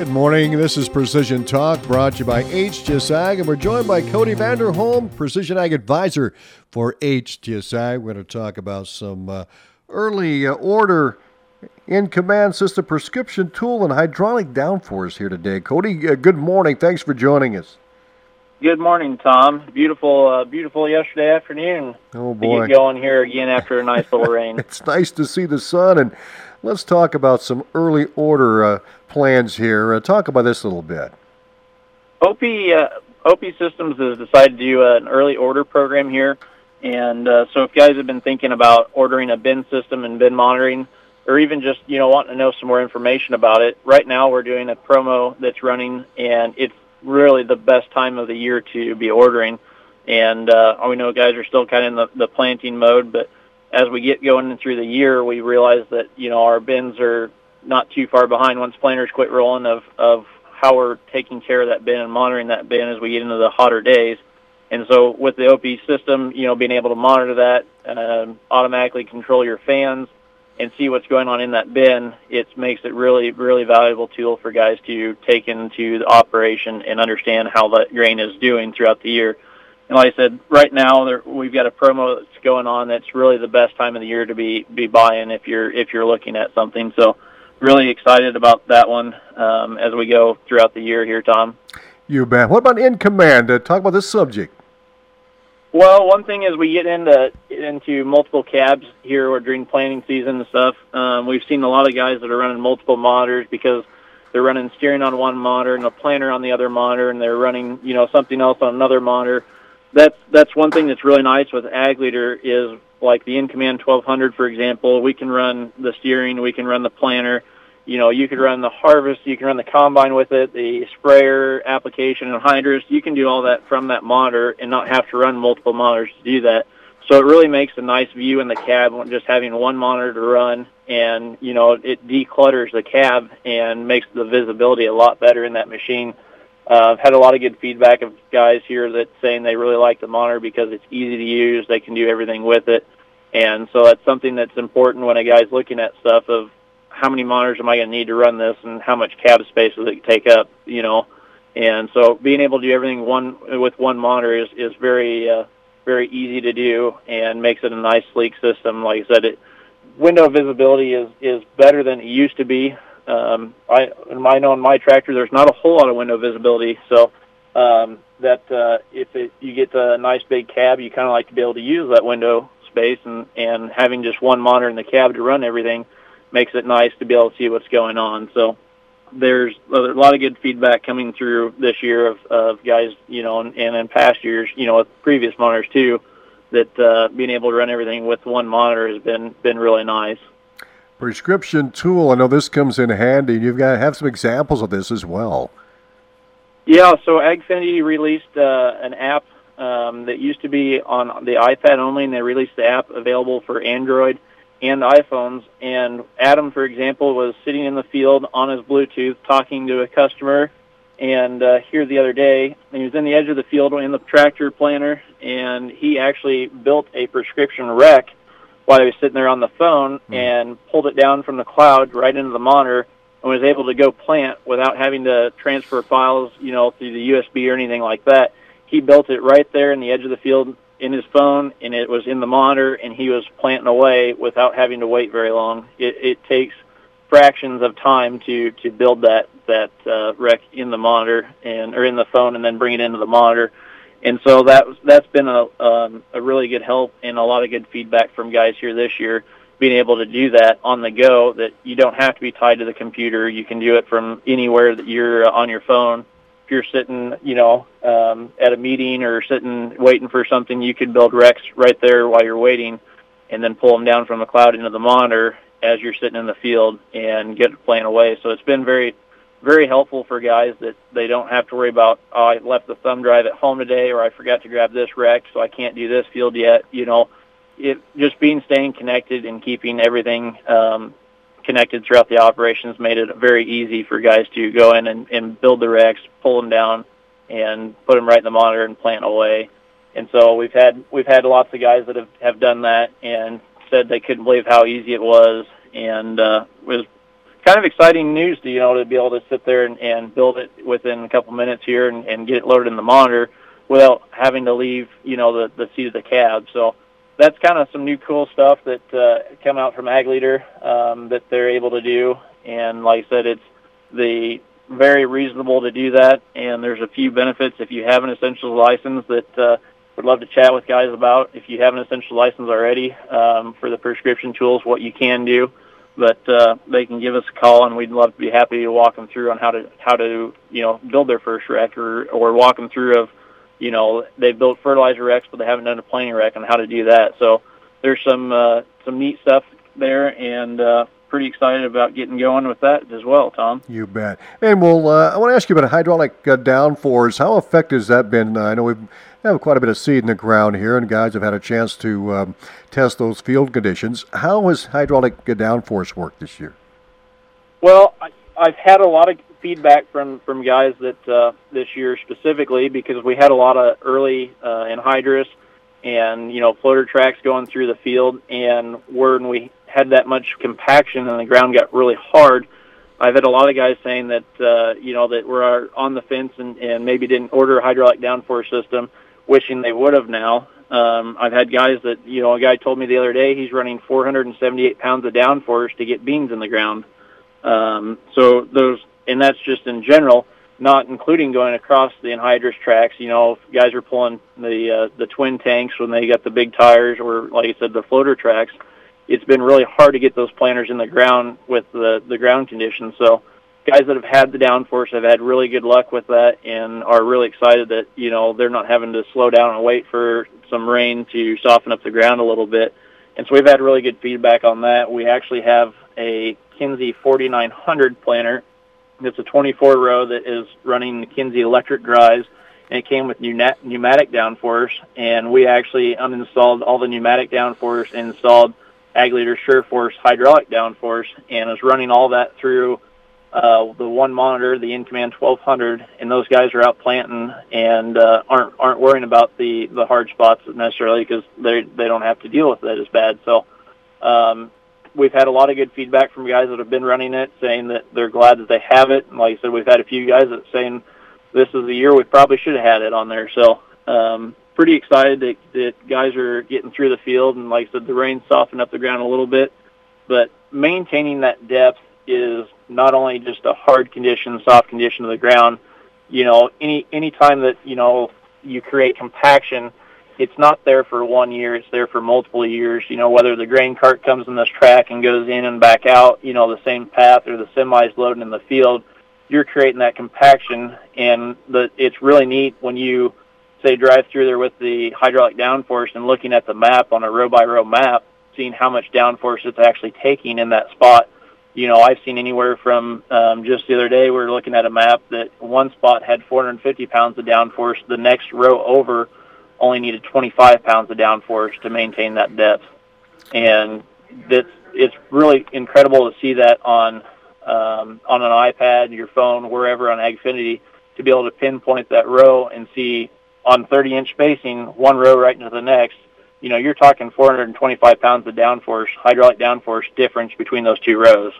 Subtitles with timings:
[0.00, 0.56] Good morning.
[0.56, 4.34] This is Precision Talk brought to you by HTS Ag, and we're joined by Cody
[4.34, 6.32] Vanderholm, Precision Ag Advisor
[6.70, 8.00] for HTS Ag.
[8.00, 9.44] We're going to talk about some uh,
[9.90, 11.18] early uh, order
[11.86, 15.60] in command system prescription tool and hydraulic downforce here today.
[15.60, 16.76] Cody, uh, good morning.
[16.76, 17.76] Thanks for joining us.
[18.62, 19.70] Good morning, Tom.
[19.74, 21.94] Beautiful, uh, beautiful yesterday afternoon.
[22.14, 24.58] Oh boy, to get going here again after a nice little rain.
[24.58, 26.16] it's nice to see the sun, and
[26.62, 29.94] let's talk about some early order uh, plans here.
[29.94, 31.12] Uh, talk about this a little bit.
[32.20, 32.88] OP uh,
[33.24, 36.38] OP Systems has decided to do an early order program here,
[36.82, 40.18] and uh, so if you guys have been thinking about ordering a bin system and
[40.18, 40.86] bin monitoring,
[41.26, 44.28] or even just you know wanting to know some more information about it, right now
[44.30, 48.60] we're doing a promo that's running, and it's really the best time of the year
[48.60, 49.58] to be ordering.
[50.06, 53.30] And uh, we know guys are still kind of in the, the planting mode, but
[53.72, 57.30] as we get going through the year, we realize that you know our bins are
[57.62, 61.68] not too far behind once planters quit rolling of of how we're taking care of
[61.68, 64.18] that bin and monitoring that bin as we get into the hotter days.
[64.70, 69.04] And so with the OP system, you know, being able to monitor that, um, automatically
[69.04, 70.06] control your fans,
[70.60, 74.36] and see what's going on in that bin, it makes it really, really valuable tool
[74.36, 79.02] for guys to take into the operation and understand how the grain is doing throughout
[79.02, 79.38] the year.
[79.90, 83.12] And like I said, right now there, we've got a promo that's going on that's
[83.12, 86.06] really the best time of the year to be be buying if you're if you're
[86.06, 86.92] looking at something.
[86.94, 87.16] So
[87.58, 91.58] really excited about that one um, as we go throughout the year here, Tom.
[92.06, 92.48] You bet.
[92.48, 93.50] What about in command?
[93.50, 94.54] Uh, talk about this subject.
[95.72, 100.46] Well, one thing is we get into into multiple cabs here during planting season and
[100.46, 100.76] stuff.
[100.94, 103.84] Um, we've seen a lot of guys that are running multiple monitors because
[104.30, 107.36] they're running steering on one monitor and a planter on the other monitor, and they're
[107.36, 109.44] running you know something else on another monitor.
[109.92, 113.82] That's that's one thing that's really nice with Ag Leader is like the In Command
[113.84, 115.02] 1200, for example.
[115.02, 117.42] We can run the steering, we can run the planter
[117.90, 120.86] you know, you could run the harvest, you can run the combine with it, the
[120.98, 122.82] sprayer application anhydrous.
[122.86, 126.10] You can do all that from that monitor and not have to run multiple monitors
[126.18, 126.68] to do that.
[127.08, 130.20] So it really makes a nice view in the cab just having one monitor to
[130.20, 135.44] run and, you know, it declutters the cab and makes the visibility a lot better
[135.44, 136.14] in that machine.
[136.70, 139.76] Uh, I've had a lot of good feedback of guys here that saying they really
[139.76, 142.86] like the monitor because it's easy to use, they can do everything with it.
[143.34, 146.50] And so that's something that's important when a guy's looking at stuff of
[146.88, 149.44] how many monitors am I going to need to run this, and how much cab
[149.48, 150.48] space does it take up?
[150.64, 151.06] You know,
[151.56, 155.44] and so being able to do everything one with one monitor is is very uh,
[155.84, 158.84] very easy to do and makes it a nice sleek system.
[158.84, 159.38] Like I said, it
[159.96, 162.76] window visibility is is better than it used to be.
[163.10, 166.78] Um, I I know in my tractor there's not a whole lot of window visibility,
[166.88, 167.12] so
[167.54, 171.28] um, that uh, if it, you get a nice big cab, you kind of like
[171.28, 174.76] to be able to use that window space, and and having just one monitor in
[174.76, 175.84] the cab to run everything
[176.32, 178.30] makes it nice to be able to see what's going on.
[178.34, 178.56] So
[179.12, 183.40] there's a lot of good feedback coming through this year of, of guys, you know,
[183.40, 186.00] and, and in past years, you know, with previous monitors too,
[186.52, 190.18] that uh, being able to run everything with one monitor has been been really nice.
[191.00, 192.10] Prescription tool.
[192.10, 193.32] I know this comes in handy.
[193.34, 195.50] You've got to have some examples of this as well.
[196.66, 199.24] Yeah, so AgFiniti released uh, an app
[199.56, 203.40] um, that used to be on the iPad only, and they released the app available
[203.40, 204.18] for Android
[204.60, 205.42] and iPhones.
[205.62, 209.88] And Adam, for example, was sitting in the field on his Bluetooth talking to a
[209.88, 210.50] customer.
[210.98, 213.90] And uh, here the other day, he was in the edge of the field in
[213.90, 218.10] the tractor planter, and he actually built a prescription rec
[218.64, 220.14] while he was sitting there on the phone mm.
[220.14, 222.86] and pulled it down from the cloud right into the monitor
[223.22, 227.10] and was able to go plant without having to transfer files, you know, through the
[227.10, 228.32] USB or anything like that.
[228.66, 231.74] He built it right there in the edge of the field in his phone and
[231.74, 235.30] it was in the monitor and he was planting away without having to wait very
[235.30, 235.68] long.
[235.78, 236.54] It, it takes
[237.10, 241.84] fractions of time to to build that that uh, rec in the monitor and or
[241.84, 243.52] in the phone and then bring it into the monitor.
[244.02, 247.50] And so that that's been a um, a really good help and a lot of
[247.50, 249.24] good feedback from guys here this year
[249.60, 252.58] being able to do that on the go that you don't have to be tied
[252.58, 253.28] to the computer.
[253.28, 256.06] You can do it from anywhere that you're uh, on your phone
[256.46, 260.74] If you're sitting, you know, um, at a meeting or sitting waiting for something, you
[260.74, 262.80] could build recs right there while you're waiting,
[263.28, 266.26] and then pull them down from the cloud into the monitor as you're sitting in
[266.26, 268.18] the field and get playing away.
[268.22, 268.96] So it's been very,
[269.42, 272.00] very helpful for guys that they don't have to worry about.
[272.12, 274.96] Oh, I left the thumb drive at home today, or I forgot to grab this
[274.96, 276.64] rec, so I can't do this field yet.
[276.70, 277.08] You know,
[277.58, 280.94] it just being staying connected and keeping everything um,
[281.44, 285.40] connected throughout the operations made it very easy for guys to go in and, and
[285.40, 286.84] build the recs, pull them down,
[287.28, 289.48] and put them right in the monitor and plant away.
[289.94, 293.40] And so we've had we've had lots of guys that have, have done that and
[293.70, 296.84] said they couldn't believe how easy it was, and uh, was
[297.44, 300.14] kind of exciting news to you know to be able to sit there and, and
[300.14, 303.30] build it within a couple minutes here and, and get it loaded in the monitor
[303.68, 306.46] without having to leave you know the the seat of the cab.
[306.52, 306.74] So
[307.16, 311.10] that's kind of some new cool stuff that uh, come out from Ag Leader um,
[311.10, 312.16] that they're able to do.
[312.44, 313.42] And like I said, it's
[313.92, 314.40] the
[314.70, 316.22] very reasonable to do that.
[316.34, 319.56] And there's a few benefits if you have an essentials license that uh,
[319.96, 321.30] would love to chat with guys about.
[321.34, 325.26] If you have an essential license already um, for the prescription tools, what you can
[325.26, 325.52] do
[325.96, 328.68] but uh, they can give us a call, and we'd love to be happy to
[328.72, 332.04] walk them through on how to how to you know build their first rec, or
[332.06, 333.10] or walk them through of
[333.58, 336.56] you know they've built fertilizer recs, but they haven't done a planting rec, and how
[336.56, 337.14] to do that.
[337.18, 337.42] So
[337.82, 339.44] there's some uh, some neat stuff
[339.76, 343.62] there, and uh, pretty excited about getting going with that as well, Tom.
[343.68, 344.18] You bet.
[344.40, 347.18] And well, uh, I want to ask you about hydraulic uh, downforce.
[347.18, 348.36] How effective has that been?
[348.36, 348.88] Uh, I know we've
[349.22, 351.40] have quite a bit of seed in the ground here, and guys have had a
[351.40, 352.34] chance to um,
[352.70, 354.06] test those field conditions.
[354.14, 356.54] How has hydraulic downforce worked this year?
[357.60, 361.98] Well, I, I've had a lot of feedback from from guys that uh, this year
[361.98, 365.26] specifically because we had a lot of early uh, anhydrous
[365.82, 370.36] and you know floater tracks going through the field, and when we had that much
[370.38, 372.46] compaction and the ground got really hard.
[372.98, 376.02] I've had a lot of guys saying that uh, you know that were on the
[376.02, 378.90] fence and, and maybe didn't order a hydraulic downforce system,
[379.26, 380.48] wishing they would have now.
[380.70, 383.52] Um, I've had guys that you know a guy told me the other day he's
[383.52, 386.84] running 478 pounds of downforce to get beans in the ground.
[387.42, 390.26] Um, so those and that's just in general,
[390.58, 392.94] not including going across the anhydrous tracks.
[392.98, 396.52] You know, guys are pulling the uh, the twin tanks when they got the big
[396.52, 398.52] tires, or like I said, the floater tracks
[399.10, 402.48] it's been really hard to get those planters in the ground with the the ground
[402.48, 402.94] conditions.
[402.96, 403.22] So
[403.66, 407.02] guys that have had the downforce have had really good luck with that and are
[407.02, 410.66] really excited that you know they're not having to slow down and wait for some
[410.68, 412.72] rain to soften up the ground a little bit.
[413.16, 414.90] And so we've had really good feedback on that.
[414.90, 418.44] We actually have a Kinze 4900 planter.
[419.02, 422.28] It's a 24 row that is running Kinze electric drives,
[422.70, 424.72] and it came with pneumatic downforce.
[424.96, 428.54] And we actually uninstalled all the pneumatic downforce and installed
[428.94, 432.80] Ag Leader SureForce hydraulic downforce and is running all that through
[433.32, 437.96] uh, the one monitor, the in command 1200, and those guys are out planting and
[437.96, 442.18] uh, aren't aren't worrying about the the hard spots necessarily because they they don't have
[442.20, 443.20] to deal with it as bad.
[443.24, 443.46] So
[444.02, 444.50] um,
[444.96, 447.68] we've had a lot of good feedback from guys that have been running it, saying
[447.68, 449.06] that they're glad that they have it.
[449.08, 450.82] And like I said, we've had a few guys that saying
[451.32, 453.30] this is the year we probably should have had it on there.
[453.32, 457.72] So um, pretty excited that, that guys are getting through the field, and like I
[457.72, 459.52] said, the rain softened up the ground a little bit.
[460.06, 465.16] But maintaining that depth is not only just a hard condition, soft condition of the
[465.16, 465.58] ground.
[466.08, 468.10] You know, any any time that you know
[468.42, 469.72] you create compaction,
[470.18, 472.84] it's not there for one year; it's there for multiple years.
[472.88, 475.86] You know, whether the grain cart comes in this track and goes in and back
[475.86, 478.82] out, you know, the same path, or the semis loading in the field,
[479.28, 483.14] you're creating that compaction, and the it's really neat when you
[483.62, 487.10] say drive through there with the hydraulic downforce and looking at the map on a
[487.10, 488.04] row by row map,
[488.36, 491.08] seeing how much downforce it's actually taking in that spot.
[491.54, 494.66] You know, I've seen anywhere from um, just the other day we were looking at
[494.66, 499.08] a map that one spot had 450 pounds of downforce, the next row over
[499.58, 502.64] only needed 25 pounds of downforce to maintain that depth,
[503.34, 503.82] and
[504.28, 507.02] that's it's really incredible to see that on
[507.44, 510.60] um, on an iPad, your phone, wherever on AgFiniti,
[510.96, 513.10] to be able to pinpoint that row and see
[513.44, 515.96] on 30 inch spacing, one row right into the next,
[516.40, 521.32] you know, you're talking 425 pounds of downforce, hydraulic downforce difference between those two rows.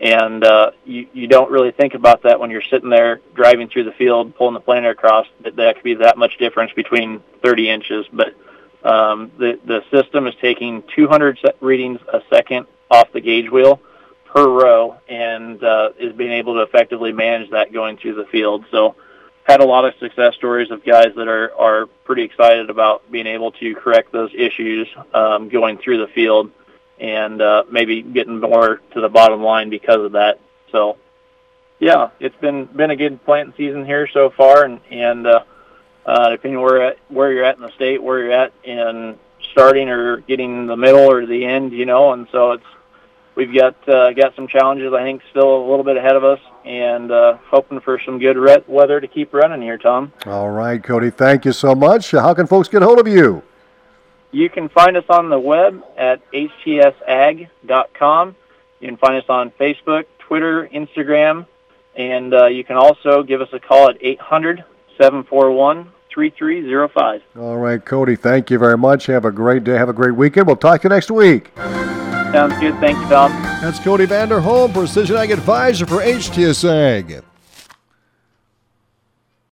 [0.00, 3.84] And uh, you, you don't really think about that when you're sitting there driving through
[3.84, 7.70] the field, pulling the planter across, that, that could be that much difference between 30
[7.70, 8.06] inches.
[8.12, 8.34] But
[8.82, 13.80] um, the, the system is taking 200 readings a second off the gauge wheel
[14.26, 18.64] per row and uh, is being able to effectively manage that going through the field.
[18.70, 18.96] So
[19.44, 23.26] had a lot of success stories of guys that are, are pretty excited about being
[23.26, 26.50] able to correct those issues um, going through the field
[26.98, 30.40] and uh, maybe getting more to the bottom line because of that.
[30.72, 30.96] So,
[31.78, 35.44] yeah, it's been been a good planting season here so far, and and uh,
[36.06, 39.18] uh, depending where at, where you're at in the state, where you're at in
[39.52, 42.64] starting or getting the middle or the end, you know, and so it's
[43.34, 46.40] we've got uh, got some challenges I think still a little bit ahead of us,
[46.64, 50.12] and uh, hoping for some good wet weather to keep running here, Tom.
[50.26, 51.10] All right, Cody.
[51.10, 52.10] Thank you so much.
[52.10, 53.42] How can folks get hold of you?
[54.32, 57.46] You can find us on the web at htsag.com.
[58.80, 61.46] You can find us on Facebook, Twitter, Instagram,
[61.94, 64.64] and uh, you can also give us a call at 800
[64.98, 67.22] 741 3305.
[67.38, 68.16] All right, Cody.
[68.16, 69.06] Thank you very much.
[69.06, 69.74] Have a great day.
[69.74, 70.46] Have a great weekend.
[70.46, 71.52] We'll talk to you next week.
[72.34, 72.74] Sounds good.
[72.80, 73.30] Thank you, Bob.
[73.62, 77.22] That's Cody Vanderholm, Precision Ag Advisor for HTS Ag.